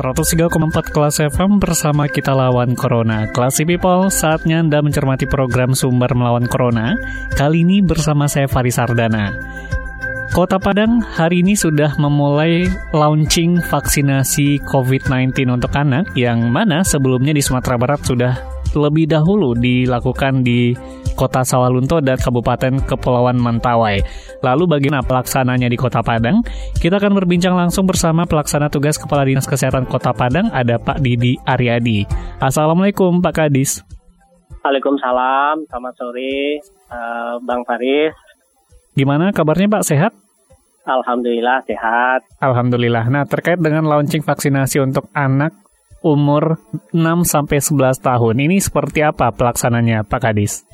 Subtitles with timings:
[0.00, 3.28] 103,4 kelas FM bersama kita lawan Corona.
[3.28, 6.96] Classy People, saatnya Anda mencermati program Sumber Melawan Corona.
[7.36, 9.36] Kali ini bersama saya Faris Sardana.
[10.32, 12.64] Kota Padang hari ini sudah memulai
[12.96, 18.40] launching vaksinasi COVID-19 untuk anak yang mana sebelumnya di Sumatera Barat sudah
[18.72, 20.72] lebih dahulu dilakukan di
[21.20, 24.00] Kota Sawalunto dan Kabupaten Kepulauan Mentawai.
[24.40, 26.40] Lalu bagaimana pelaksananya di Kota Padang?
[26.80, 31.36] Kita akan berbincang langsung bersama pelaksana tugas Kepala Dinas Kesehatan Kota Padang, ada Pak Didi
[31.44, 32.08] Aryadi.
[32.40, 33.84] Assalamualaikum Pak Kadis.
[34.64, 38.16] Waalaikumsalam, selamat sore uh, Bang Faris.
[38.96, 40.12] Gimana kabarnya Pak, sehat?
[40.88, 42.24] Alhamdulillah sehat.
[42.40, 43.04] Alhamdulillah.
[43.12, 45.52] Nah, terkait dengan launching vaksinasi untuk anak
[46.00, 46.56] umur
[46.96, 50.64] 6 sampai 11 tahun, ini seperti apa pelaksananya Pak Kadis?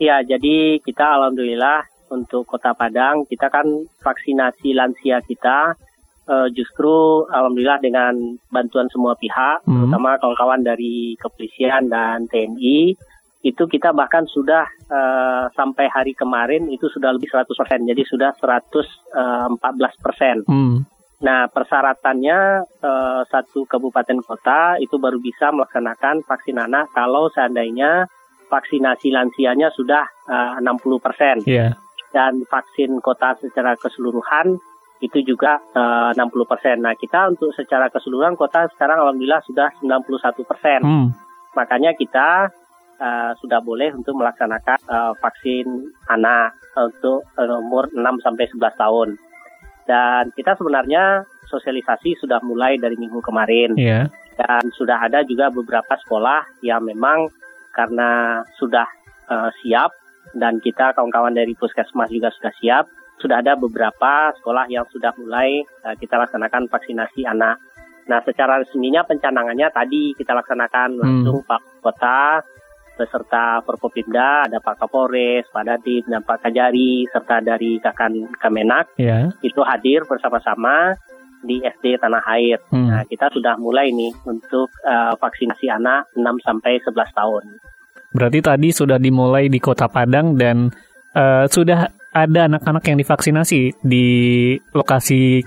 [0.00, 3.68] Ya, jadi kita alhamdulillah untuk Kota Padang kita kan
[4.00, 5.76] vaksinasi lansia kita
[6.24, 8.16] uh, justru alhamdulillah dengan
[8.48, 9.68] bantuan semua pihak, hmm.
[9.68, 12.96] terutama kawan-kawan dari kepolisian dan TNI
[13.40, 18.30] itu kita bahkan sudah uh, sampai hari kemarin itu sudah lebih 100 persen, jadi sudah
[18.36, 18.76] 114
[19.16, 20.36] eh, persen.
[20.44, 20.84] Hmm.
[21.20, 22.38] Nah persyaratannya
[22.84, 28.08] uh, satu kabupaten kota itu baru bisa melaksanakan vaksin anak kalau seandainya
[28.50, 31.36] vaksinasi lansianya sudah uh, 60 persen.
[31.46, 31.78] Yeah.
[32.10, 34.58] Dan vaksin kota secara keseluruhan
[35.00, 36.76] itu juga uh, 60 persen.
[36.82, 40.80] Nah kita untuk secara keseluruhan kota sekarang alhamdulillah sudah 91 persen.
[40.82, 41.08] Hmm.
[41.56, 42.52] Makanya kita
[43.00, 49.08] uh, sudah boleh untuk melaksanakan uh, vaksin anak untuk uh, umur 6 sampai 11 tahun.
[49.88, 53.74] Dan kita sebenarnya sosialisasi sudah mulai dari minggu kemarin.
[53.74, 54.12] Yeah.
[54.38, 57.28] Dan sudah ada juga beberapa sekolah yang memang
[57.74, 58.86] karena sudah
[59.30, 59.90] uh, siap
[60.34, 62.84] dan kita kawan-kawan dari puskesmas juga sudah siap.
[63.20, 67.60] Sudah ada beberapa sekolah yang sudah mulai uh, kita laksanakan vaksinasi anak.
[68.08, 71.00] Nah, secara resminya pencanangannya tadi kita laksanakan hmm.
[71.00, 72.42] langsung Pak Kota
[73.00, 79.32] beserta Forkopimda, ada Pak Kapolres, Pak Dadip, dan Pak Kajari, serta dari Kakan Kemenak, yeah.
[79.40, 81.00] itu hadir bersama-sama
[81.44, 82.58] di SD Tanah Air.
[82.70, 82.88] Hmm.
[82.88, 87.44] Nah, kita sudah mulai nih untuk uh, vaksinasi anak 6 sampai 11 tahun.
[88.10, 90.68] Berarti tadi sudah dimulai di Kota Padang dan
[91.14, 94.06] uh, sudah ada anak-anak yang divaksinasi di
[94.74, 95.40] lokasi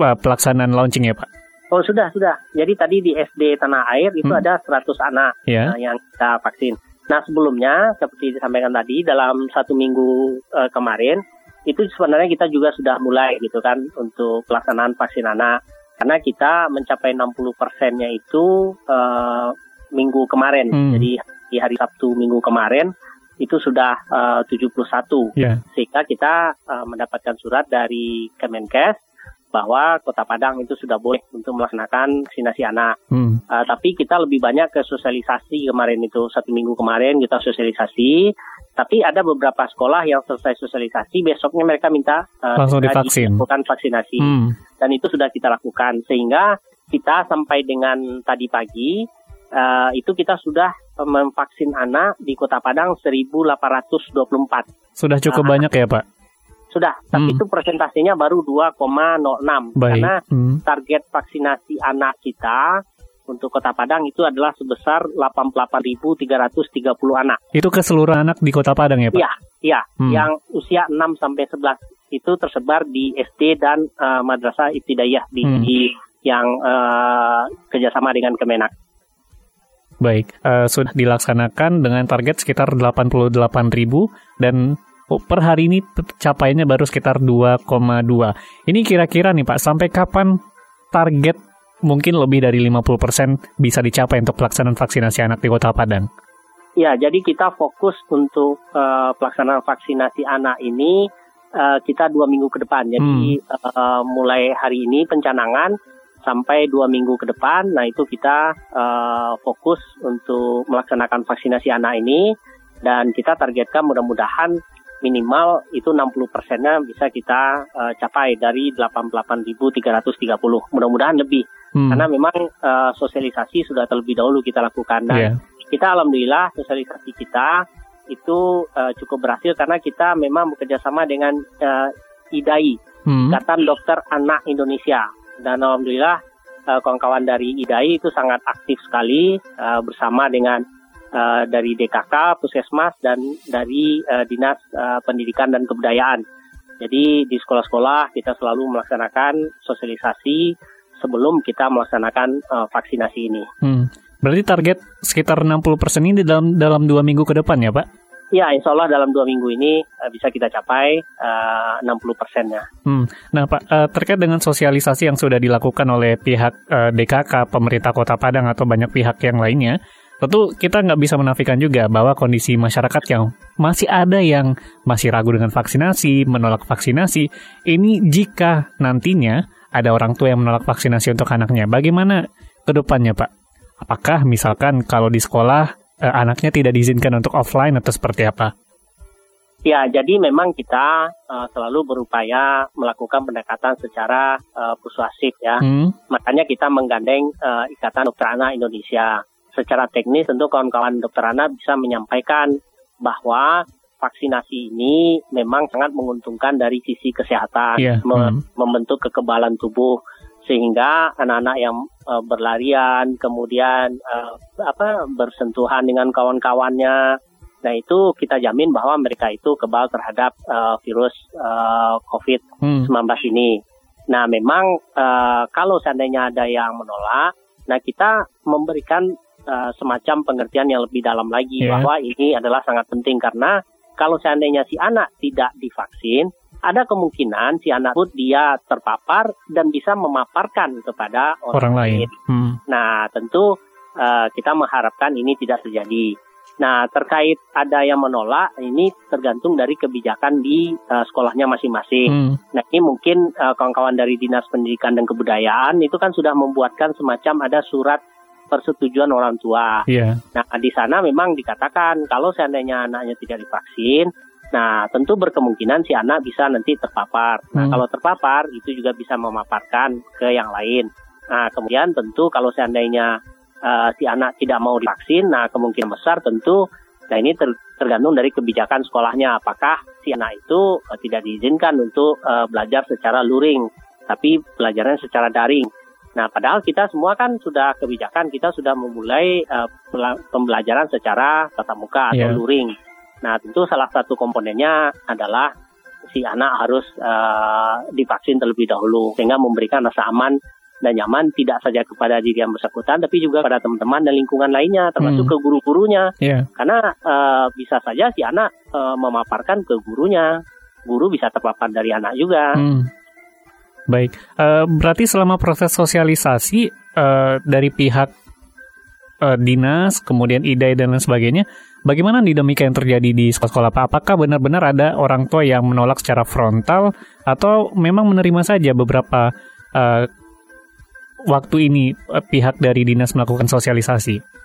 [0.00, 1.28] uh, pelaksanaan launching ya, Pak?
[1.70, 2.34] Oh, sudah, sudah.
[2.50, 4.40] Jadi tadi di SD Tanah Air itu hmm.
[4.42, 5.70] ada 100 anak yeah.
[5.70, 6.74] uh, yang kita vaksin.
[7.10, 11.18] Nah, sebelumnya seperti disampaikan tadi dalam satu minggu uh, kemarin
[11.68, 15.60] itu sebenarnya kita juga sudah mulai gitu kan untuk pelaksanaan vaksin anak
[16.00, 19.52] karena kita mencapai 60 persennya itu uh,
[19.92, 20.92] minggu kemarin hmm.
[20.96, 21.10] jadi
[21.50, 22.94] di hari Sabtu minggu kemarin
[23.40, 25.60] itu sudah uh, 71 yeah.
[25.76, 29.10] sehingga kita uh, mendapatkan surat dari Kemenkes
[29.50, 33.02] bahwa Kota Padang itu sudah boleh untuk melaksanakan vaksinasi anak.
[33.10, 33.42] Hmm.
[33.50, 38.30] Uh, tapi kita lebih banyak ke sosialisasi kemarin itu satu minggu kemarin kita sosialisasi.
[38.70, 43.36] Tapi ada beberapa sekolah yang selesai sosialisasi besoknya mereka minta uh, langsung divaksin.
[43.36, 44.18] Bukan vaksinasi.
[44.18, 44.56] Hmm.
[44.78, 46.56] Dan itu sudah kita lakukan sehingga
[46.88, 49.04] kita sampai dengan tadi pagi
[49.52, 50.70] uh, itu kita sudah
[51.02, 54.96] memvaksin anak di Kota Padang 1824.
[54.96, 56.04] Sudah cukup uh, banyak ya Pak?
[56.70, 57.34] Sudah, tapi hmm.
[57.34, 58.78] itu presentasinya baru 2,06
[59.74, 60.62] karena hmm.
[60.62, 62.86] target vaksinasi anak kita
[63.26, 67.38] untuk Kota Padang itu adalah sebesar 88.330 anak.
[67.52, 69.20] Itu keseluruhan anak di Kota Padang ya, Pak?
[69.20, 69.80] Iya, iya.
[69.98, 70.12] Hmm.
[70.12, 71.76] Yang usia 6 sampai 11
[72.10, 75.60] itu tersebar di SD dan uh, Madrasah Ibtidaiyah di, hmm.
[75.62, 75.78] di
[76.26, 78.70] yang uh, kerjasama dengan Kemenak.
[80.00, 83.12] Baik, uh, sudah dilaksanakan dengan target sekitar 88.000
[84.40, 84.80] dan
[85.10, 85.82] Oh, per hari ini
[86.22, 87.66] capainya baru sekitar 2,2.
[88.70, 90.38] Ini kira-kira nih Pak, sampai kapan
[90.94, 91.34] target
[91.82, 96.08] mungkin lebih dari 50% bisa dicapai untuk pelaksanaan vaksinasi anak di Kota Padang?
[96.78, 101.10] Ya, jadi kita fokus untuk uh, pelaksanaan vaksinasi anak ini
[101.54, 102.86] uh, kita dua minggu ke depan.
[102.88, 103.74] Jadi hmm.
[103.74, 105.74] uh, mulai hari ini pencanangan
[106.22, 107.74] sampai dua minggu ke depan.
[107.74, 112.36] Nah itu kita uh, fokus untuk melaksanakan vaksinasi anak ini
[112.80, 114.56] dan kita targetkan mudah-mudahan
[115.00, 120.72] minimal itu 60 persennya bisa kita uh, capai dari 88.330.
[120.72, 121.44] Mudah-mudahan lebih.
[121.72, 121.88] Hmm.
[121.92, 125.08] Karena memang uh, sosialisasi sudah terlebih dahulu kita lakukan.
[125.08, 125.32] Dan yeah.
[125.68, 127.64] kita alhamdulillah sosialisasi kita
[128.10, 131.88] itu uh, cukup berhasil karena kita memang bekerja sama dengan uh,
[132.34, 132.74] IDAI,
[133.06, 133.30] hmm.
[133.30, 135.06] Ikatan Dokter Anak Indonesia.
[135.40, 136.20] Dan alhamdulillah
[136.68, 140.79] uh, kawan-kawan dari IDAI itu sangat aktif sekali uh, bersama dengan
[141.12, 146.22] uh, dari DKK, Puskesmas dan dari uh, Dinas uh, Pendidikan dan Kebudayaan.
[146.80, 150.56] Jadi di sekolah-sekolah kita selalu melaksanakan sosialisasi
[150.96, 153.44] sebelum kita melaksanakan uh, vaksinasi ini.
[153.60, 153.84] Hmm.
[154.20, 155.60] Berarti target sekitar 60%
[156.04, 158.00] ini dalam dalam dua minggu ke depan ya Pak?
[158.30, 162.62] Ya, insya Allah dalam dua minggu ini uh, bisa kita capai uh, 60 persennya.
[162.86, 163.10] Hmm.
[163.34, 168.14] Nah, Pak, uh, terkait dengan sosialisasi yang sudah dilakukan oleh pihak uh, DKK, pemerintah Kota
[168.14, 169.82] Padang atau banyak pihak yang lainnya,
[170.20, 174.52] Tentu kita nggak bisa menafikan juga bahwa kondisi masyarakat yang masih ada yang
[174.84, 177.32] masih ragu dengan vaksinasi, menolak vaksinasi,
[177.64, 182.28] ini jika nantinya ada orang tua yang menolak vaksinasi untuk anaknya, bagaimana
[182.68, 183.30] ke depannya Pak?
[183.80, 185.72] Apakah misalkan kalau di sekolah
[186.04, 188.52] eh, anaknya tidak diizinkan untuk offline atau seperti apa?
[189.60, 195.60] Ya, jadi memang kita uh, selalu berupaya melakukan pendekatan secara uh, persuasif ya.
[195.60, 195.92] Hmm.
[196.08, 199.20] Makanya kita menggandeng uh, Ikatan Dokter Anak Indonesia
[199.54, 202.58] secara teknis tentu kawan-kawan dokter anak bisa menyampaikan
[203.00, 203.64] bahwa
[204.00, 208.00] vaksinasi ini memang sangat menguntungkan dari sisi kesehatan, yeah.
[208.00, 208.56] mem mm.
[208.56, 210.00] membentuk kekebalan tubuh
[210.48, 211.76] sehingga anak-anak yang
[212.08, 217.20] uh, berlarian kemudian uh, apa bersentuhan dengan kawan-kawannya
[217.60, 223.28] nah itu kita jamin bahwa mereka itu kebal terhadap uh, virus uh, COVID-19 hmm.
[223.28, 223.60] ini.
[224.08, 227.36] Nah, memang uh, kalau seandainya ada yang menolak,
[227.68, 229.12] nah kita memberikan
[229.50, 231.74] uh, semacam pengertian yang lebih dalam lagi yeah.
[231.74, 233.58] bahwa ini adalah sangat penting karena
[233.98, 236.32] kalau seandainya si anak tidak divaksin,
[236.64, 242.08] ada kemungkinan si anak pun dia terpapar dan bisa memaparkan kepada orang, orang lain.
[242.24, 242.50] Hmm.
[242.68, 243.60] Nah, tentu
[243.96, 246.16] uh, kita mengharapkan ini tidak terjadi.
[246.60, 252.08] Nah, terkait ada yang menolak, ini tergantung dari kebijakan di uh, sekolahnya masing-masing.
[252.12, 252.32] Hmm.
[252.52, 257.48] Nah, ini mungkin uh, kawan-kawan dari Dinas Pendidikan dan Kebudayaan itu kan sudah membuatkan semacam
[257.48, 258.00] ada surat
[258.50, 259.86] persetujuan orang tua.
[259.86, 260.18] Yeah.
[260.34, 264.10] Nah, di sana memang dikatakan kalau seandainya anaknya tidak divaksin,
[264.50, 267.38] nah tentu berkemungkinan si anak bisa nanti terpapar.
[267.54, 267.72] Nah, hmm.
[267.72, 270.90] kalau terpapar itu juga bisa memaparkan ke yang lain.
[271.30, 273.22] Nah, kemudian tentu kalau seandainya
[273.62, 276.66] uh, si anak tidak mau divaksin, nah kemungkinan besar tentu
[277.10, 282.22] nah ini ter, tergantung dari kebijakan sekolahnya apakah si anak itu uh, tidak diizinkan untuk
[282.22, 283.66] uh, belajar secara luring,
[284.06, 285.66] tapi pelajaran secara daring.
[286.10, 289.70] Nah, padahal kita semua kan sudah kebijakan, kita sudah memulai uh,
[290.34, 292.34] pembelajaran secara tatap muka atau yeah.
[292.34, 292.74] luring.
[293.22, 295.54] Nah, tentu salah satu komponennya adalah
[296.10, 300.34] si anak harus uh, divaksin terlebih dahulu sehingga memberikan rasa aman
[300.80, 304.88] dan nyaman tidak saja kepada diri yang bersangkutan tapi juga pada teman-teman dan lingkungan lainnya
[304.96, 305.30] termasuk hmm.
[305.30, 306.48] ke guru-gurunya yeah.
[306.56, 310.40] karena uh, bisa saja si anak uh, memaparkan ke gurunya
[310.88, 312.99] guru bisa terpapar dari anak juga hmm.
[313.88, 318.10] Baik, uh, berarti selama proses sosialisasi uh, dari pihak
[319.20, 321.44] uh, dinas, kemudian IDAI dan lain sebagainya,
[321.84, 323.84] bagaimana dinamika yang terjadi di sekolah-sekolah Pak?
[323.92, 326.92] Apakah benar-benar ada orang tua yang menolak secara frontal
[327.24, 329.32] atau memang menerima saja beberapa
[329.76, 330.04] uh,
[331.28, 334.40] waktu ini uh, pihak dari dinas melakukan sosialisasi?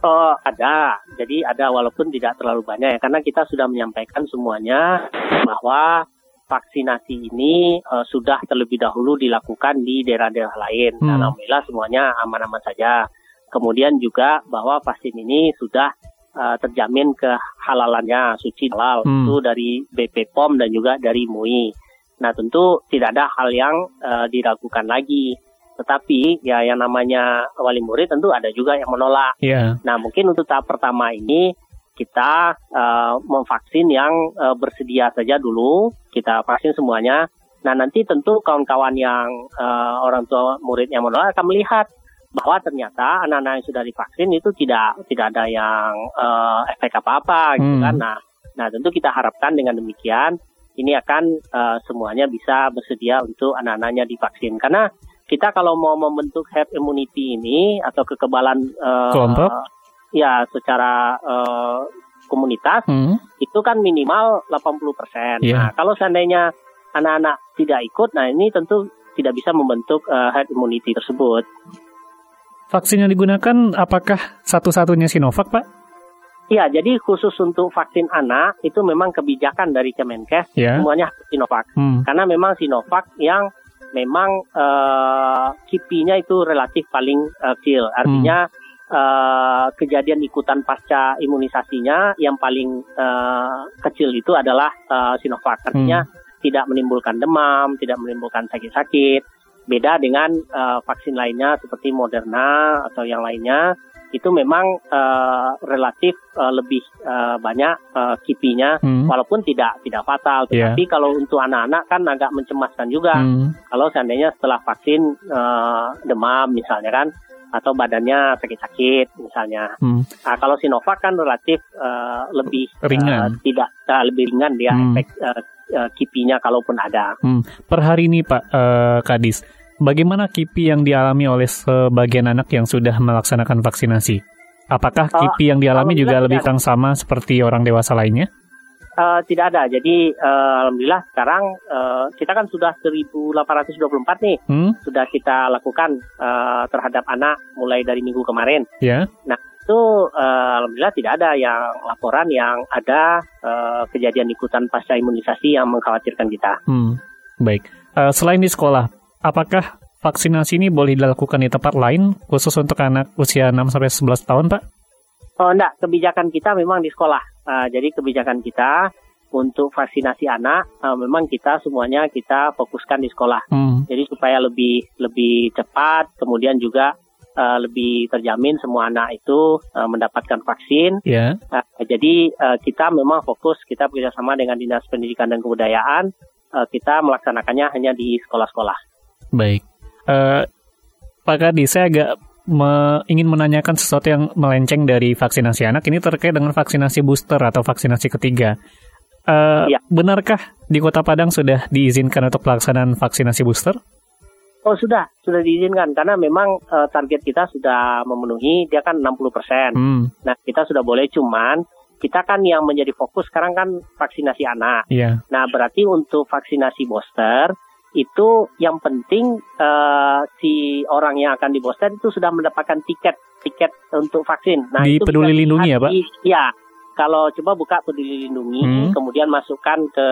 [0.00, 0.96] Oh, ada.
[1.20, 5.04] Jadi ada walaupun tidak terlalu banyak ya karena kita sudah menyampaikan semuanya
[5.44, 6.08] bahwa
[6.50, 10.98] vaksinasi ini uh, sudah terlebih dahulu dilakukan di daerah-daerah lain.
[10.98, 11.06] Hmm.
[11.06, 13.06] Dan alhamdulillah semuanya aman-aman saja.
[13.50, 15.94] Kemudian juga bahwa vaksin ini sudah
[16.34, 19.26] uh, terjamin kehalalannya, suci halal hmm.
[19.26, 21.70] itu dari BP POM dan juga dari MUI.
[22.20, 25.38] Nah tentu tidak ada hal yang uh, diragukan lagi.
[25.80, 29.32] Tetapi ya yang namanya wali murid tentu ada juga yang menolak.
[29.40, 29.80] Yeah.
[29.80, 31.56] Nah mungkin untuk tahap pertama ini
[32.00, 37.28] kita uh, memvaksin yang uh, bersedia saja dulu, kita vaksin semuanya.
[37.60, 39.28] Nah nanti tentu kawan-kawan yang
[39.60, 41.84] uh, orang tua murid yang menolak akan melihat
[42.32, 47.76] bahwa ternyata anak-anak yang sudah divaksin itu tidak tidak ada yang uh, efek apa-apa gitu
[47.76, 47.84] hmm.
[47.84, 47.94] kan.
[48.00, 48.16] Nah,
[48.56, 50.40] nah tentu kita harapkan dengan demikian
[50.80, 54.88] ini akan uh, semuanya bisa bersedia untuk anak-anaknya divaksin karena
[55.28, 59.52] kita kalau mau membentuk herd immunity ini atau kekebalan uh, kelompok
[60.10, 61.86] ya secara uh,
[62.30, 63.18] komunitas hmm.
[63.42, 65.42] itu kan minimal 80%.
[65.42, 65.58] Yeah.
[65.58, 66.54] Nah, kalau seandainya
[66.94, 68.86] anak-anak tidak ikut, nah ini tentu
[69.18, 71.42] tidak bisa membentuk uh, herd immunity tersebut.
[72.70, 75.80] Vaksin yang digunakan apakah satu-satunya Sinovac, Pak?
[76.50, 80.78] Iya, jadi khusus untuk vaksin anak itu memang kebijakan dari Kemenkes Ya.
[80.78, 81.66] semuanya Sinovac.
[81.78, 82.02] Hmm.
[82.02, 83.50] Karena memang Sinovac yang
[83.94, 87.86] memang eh, kipinya itu relatif paling eh, kecil.
[87.94, 88.50] Artinya
[88.90, 95.62] eh, kejadian ikutan pasca imunisasinya yang paling eh, kecil itu adalah eh, Sinovac.
[95.70, 96.02] Artinya
[96.42, 99.22] tidak menimbulkan demam, tidak menimbulkan sakit-sakit.
[99.70, 103.78] Beda dengan eh, vaksin lainnya seperti Moderna atau yang lainnya
[104.10, 109.06] itu memang eh, relatif eh, lebih eh, banyak eh, kipinya Hmm.
[109.06, 110.50] walaupun tidak tidak fatal.
[110.50, 110.74] Iya.
[110.74, 113.14] Tetapi kalau untuk anak-anak kan agak mencemaskan juga.
[113.20, 113.54] Hmm.
[113.70, 117.08] Kalau seandainya setelah vaksin eh, demam misalnya kan
[117.50, 119.74] atau badannya sakit-sakit misalnya.
[119.82, 120.06] Hmm.
[120.06, 123.42] Nah, kalau Sinovac kan relatif eh, lebih eh, Ringan.
[123.42, 124.94] tidak eh, lebih ringan dia Hmm.
[124.94, 127.14] efek eh, kipinya kalaupun ada.
[127.22, 127.42] Hmm.
[127.42, 129.42] Per hari ini Pak eh, Kadis,
[129.78, 134.22] bagaimana kipi yang dialami oleh sebagian anak yang sudah melaksanakan vaksinasi?
[134.70, 138.30] Apakah kipi yang dialami juga lebih kurang sama seperti orang dewasa lainnya?
[138.90, 139.70] Eh, tidak ada.
[139.70, 144.74] Jadi eh, alhamdulillah sekarang eh, kita kan sudah 1824 nih Hmm?
[144.82, 148.66] sudah kita lakukan eh, terhadap anak mulai dari minggu kemarin.
[148.82, 149.06] Ya.
[149.60, 149.80] itu
[150.10, 156.26] eh, alhamdulillah tidak ada yang laporan yang ada eh, kejadian ikutan pasca imunisasi yang mengkhawatirkan
[156.26, 156.58] kita.
[156.66, 156.98] Hmm.
[157.38, 157.70] Baik.
[157.94, 158.90] Eh, selain di sekolah,
[159.22, 164.26] apakah vaksinasi ini boleh dilakukan di tempat lain khusus untuk anak usia 6 sampai 11
[164.26, 164.62] tahun, Pak?
[165.40, 167.20] Oh enggak, kebijakan kita memang di sekolah.
[167.50, 168.94] Eh, jadi kebijakan kita
[169.34, 173.50] untuk vaksinasi anak eh, memang kita semuanya kita fokuskan di sekolah.
[173.50, 173.82] Hmm.
[173.90, 176.94] Jadi supaya lebih lebih cepat, kemudian juga
[177.34, 181.02] eh, lebih terjamin semua anak itu eh, mendapatkan vaksin.
[181.02, 181.34] Ya.
[181.50, 186.14] Nah, jadi eh, kita memang fokus kita bekerjasama dengan Dinas Pendidikan dan Kebudayaan
[186.54, 188.78] eh, kita melaksanakannya hanya di sekolah-sekolah.
[189.34, 189.62] Baik.
[190.06, 190.42] Eh,
[191.20, 195.82] Pak Kadi, saya agak me- ingin menanyakan sesuatu yang melenceng dari vaksinasi anak.
[195.82, 198.56] Ini terkait dengan vaksinasi booster atau vaksinasi ketiga.
[199.22, 199.78] Eh, Iya.
[199.86, 203.76] Benarkah di Kota Padang sudah diizinkan untuk pelaksanaan vaksinasi booster?
[204.60, 209.72] Oh sudah, sudah diizinkan karena memang eh, target kita sudah memenuhi dia kan 60%.
[209.72, 211.64] Hmm, Nah, kita sudah boleh cuman
[211.96, 214.88] kita kan yang menjadi fokus sekarang kan vaksinasi anak.
[214.88, 215.20] iya.
[215.28, 217.52] Nah, berarti untuk vaksinasi booster
[217.92, 218.28] itu
[218.58, 224.22] yang penting eh, si orang yang akan di booster itu sudah mendapatkan tiket tiket untuk
[224.22, 224.68] vaksin.
[224.70, 225.90] Nah, Di itu Peduli Lindungi ya, Pak?
[226.22, 226.44] Iya.
[226.92, 228.90] Kalau coba buka Peduli Lindungi, Hmm.
[228.92, 230.08] kemudian masukkan ke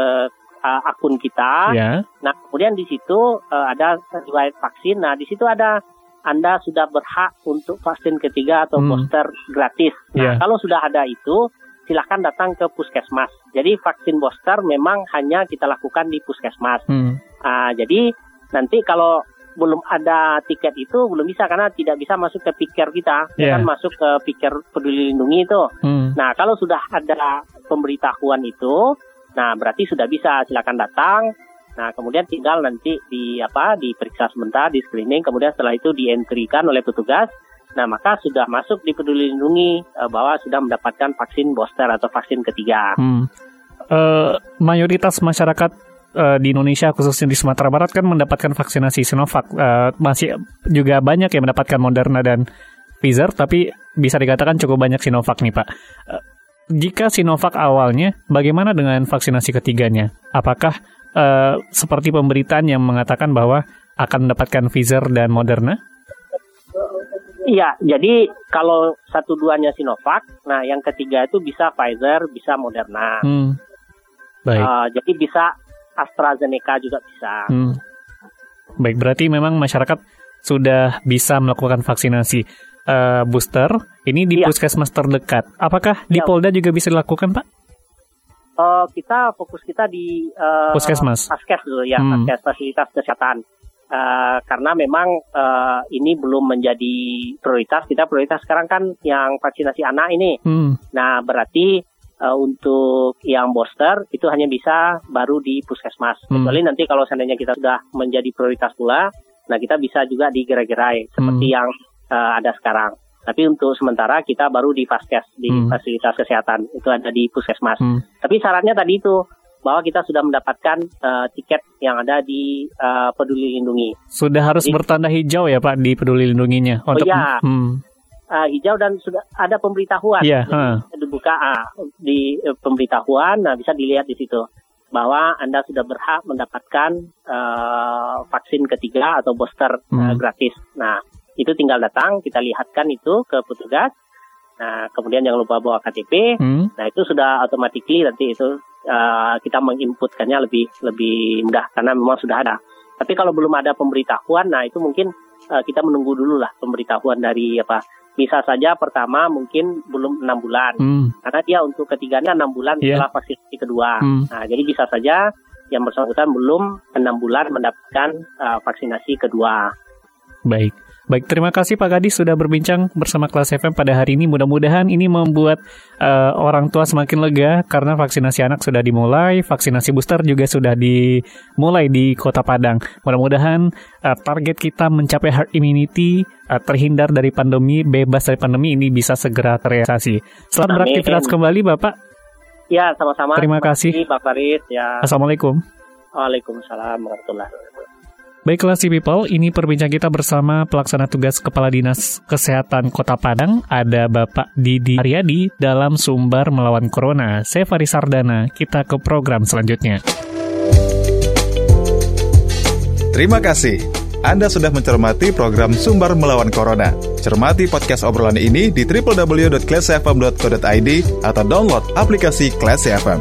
[0.58, 1.70] eh, akun kita.
[1.70, 2.02] Ya.
[2.18, 4.98] Nah, kemudian di situ eh, ada riwayat vaksin.
[4.98, 5.78] Nah, di situ ada
[6.18, 8.90] Anda sudah berhak untuk vaksin ketiga atau Hmm.
[8.90, 9.94] booster gratis.
[10.18, 10.42] Nah, Iya.
[10.42, 11.46] kalau sudah ada itu,
[11.86, 13.30] silakan datang ke puskesmas.
[13.54, 16.82] Jadi vaksin booster memang hanya kita lakukan di puskesmas.
[16.84, 17.16] Hmm.
[17.42, 18.12] Ah, jadi
[18.50, 19.22] nanti kalau
[19.58, 23.66] belum ada tiket itu belum bisa karena tidak bisa masuk ke piker kita, ya kan
[23.66, 25.62] masuk ke piker peduli lindungi itu.
[25.82, 26.14] Hmm.
[26.14, 28.94] Nah, kalau sudah ada pemberitahuan itu,
[29.34, 31.34] nah berarti sudah bisa silakan datang.
[31.74, 36.82] Nah, kemudian tinggal nanti di apa diperiksa sebentar, di screening, kemudian setelah itu dientrikan oleh
[36.86, 37.26] petugas.
[37.74, 42.42] Nah, maka sudah masuk di Peduli Lindungi eh, bahwa sudah mendapatkan vaksin booster atau vaksin
[42.46, 42.98] ketiga.
[42.98, 43.30] Hmm.
[43.86, 45.87] Eh, mayoritas masyarakat
[46.18, 49.46] eh, di Indonesia khususnya di Sumatera Barat kan mendapatkan vaksinasi Sinovac.
[49.54, 50.34] Eh, masih
[50.66, 52.50] juga banyak yang mendapatkan Moderna dan
[52.98, 55.66] Pfizer, tapi bisa dikatakan cukup banyak Sinovac nih Pak.
[56.10, 56.22] Eh,
[56.74, 60.10] jika Sinovac awalnya, bagaimana dengan vaksinasi ketiganya?
[60.34, 60.74] Apakah
[61.14, 63.62] eh, seperti pemberitaan yang mengatakan bahwa
[63.98, 65.78] akan mendapatkan Pfizer dan Moderna?
[67.48, 73.24] Iya, jadi kalau satu duanya Sinovac, nah yang ketiga itu bisa Pfizer, bisa Moderna.
[73.24, 73.56] Hmm.
[74.44, 74.60] Baik.
[74.60, 75.44] Eh, jadi bisa
[75.98, 77.34] AstraZeneca juga bisa.
[77.50, 77.74] Hmm.
[78.78, 79.98] Baik, berarti memang masyarakat
[80.38, 82.46] sudah bisa melakukan vaksinasi
[82.88, 83.68] eh, booster.
[84.06, 84.48] Ini di Iya.
[84.48, 85.44] puskesmas terdekat.
[85.60, 86.24] Apakah di Iya.
[86.24, 87.44] Polda juga bisa dilakukan, Pak?
[88.56, 91.28] Eh, kita fokus kita di eh, Puskesmas.
[91.28, 92.24] Paskes dulu ya, Hmm.
[92.24, 93.44] Paskes fasilitas kesehatan.
[93.88, 96.96] Eh, karena memang eh, ini belum menjadi
[97.40, 97.84] prioritas.
[97.84, 100.40] Kita prioritas sekarang kan yang vaksinasi anak ini.
[100.40, 100.80] Hmm.
[100.92, 101.84] Nah, berarti
[102.18, 106.18] eh, untuk yang booster itu hanya bisa baru di puskesmas.
[106.26, 106.42] Hmm.
[106.42, 109.08] Kecuali nanti kalau seandainya kita sudah menjadi prioritas pula,
[109.46, 111.54] nah kita bisa juga di gerai-gerai seperti Hmm.
[111.54, 111.68] yang
[112.08, 112.96] eh, ada sekarang.
[113.20, 115.68] Tapi untuk sementara kita baru di Paskes, di Hmm.
[115.68, 116.64] fasilitas kesehatan.
[116.72, 117.76] Itu ada di puskesmas.
[117.76, 118.00] Hmm.
[118.16, 119.20] Tapi syaratnya tadi itu
[119.60, 123.92] bahwa kita sudah mendapatkan eh, tiket yang ada di eh, Peduli Lindungi.
[124.06, 127.36] Sudah harus Jadi- bertanda hijau ya, Pak, di peduli lindunginya Oh, iya.
[127.44, 127.84] Hmm.
[128.28, 130.20] Eh, hijau dan sudah ada pemberitahuan.
[130.20, 130.76] Jadi, ha.
[131.00, 131.64] dibuka ah,
[131.96, 134.44] di eh, pemberitahuan, nah bisa dilihat di situ
[134.92, 136.90] bahwa Anda sudah berhak mendapatkan
[137.24, 140.12] eh, vaksin ketiga atau booster eh, Hmm.
[140.20, 140.52] gratis.
[140.76, 141.00] Nah,
[141.40, 143.96] itu tinggal datang, kita lihatkan itu ke petugas.
[144.60, 146.36] Nah, kemudian jangan lupa bawa KTP.
[146.36, 146.68] Hmm.
[146.76, 152.42] Nah, itu sudah automatically nanti itu uh, kita menginputkannya lebih lebih mudah karena memang sudah
[152.42, 152.56] ada.
[152.98, 155.14] Tapi kalau belum ada pemberitahuan, nah itu mungkin
[155.46, 157.78] uh, kita menunggu dulu lah pemberitahuan dari apa.
[158.18, 161.14] Bisa saja pertama mungkin belum enam bulan, Hmm.
[161.22, 162.98] karena dia untuk ketiganya enam bulan Iya.
[162.98, 163.90] setelah vaksinasi kedua.
[164.02, 164.26] Hmm.
[164.26, 165.30] Nah, jadi bisa saja
[165.70, 168.10] yang bersangkutan belum enam bulan mendapatkan
[168.42, 169.70] uh, vaksinasi kedua.
[170.42, 170.74] Baik.
[171.08, 174.28] Baik, terima kasih Pak Gadis sudah berbincang bersama Kelas FM pada hari ini.
[174.28, 175.56] Mudah-mudahan ini membuat
[175.96, 181.88] eh, orang tua semakin lega karena vaksinasi anak sudah dimulai, vaksinasi booster juga sudah dimulai
[181.88, 182.76] di Kota Padang.
[183.08, 183.72] Mudah-mudahan
[184.04, 189.16] eh, target kita mencapai herd immunity, eh, terhindar dari pandemi, bebas dari pandemi ini bisa
[189.16, 190.20] segera terrealisasi.
[190.52, 190.76] Selamat Amin.
[190.76, 191.94] beraktivitas kembali Bapak.
[192.68, 193.40] Ya, sama-sama.
[193.40, 194.04] Terima kasih.
[194.04, 194.60] Pak Farid.
[194.68, 195.56] Ya, Assalamualaikum.
[196.12, 197.97] Waalaikumsalam warahmatullahi wabarakatuh.
[198.48, 204.08] Baiklah si people, ini perbincangan kita bersama pelaksana tugas Kepala Dinas Kesehatan Kota Padang, ada
[204.08, 207.44] Bapak Didi Aryadi dalam Sumber Melawan Corona.
[207.44, 210.00] Saya Faris Sardana, kita ke program selanjutnya.
[213.12, 213.84] Terima kasih.
[214.24, 216.96] Anda sudah mencermati program Sumber Melawan Corona.
[217.20, 220.88] Cermati podcast obrolan ini di www.classfm.co.id
[221.20, 223.20] atau download aplikasi Classy FM.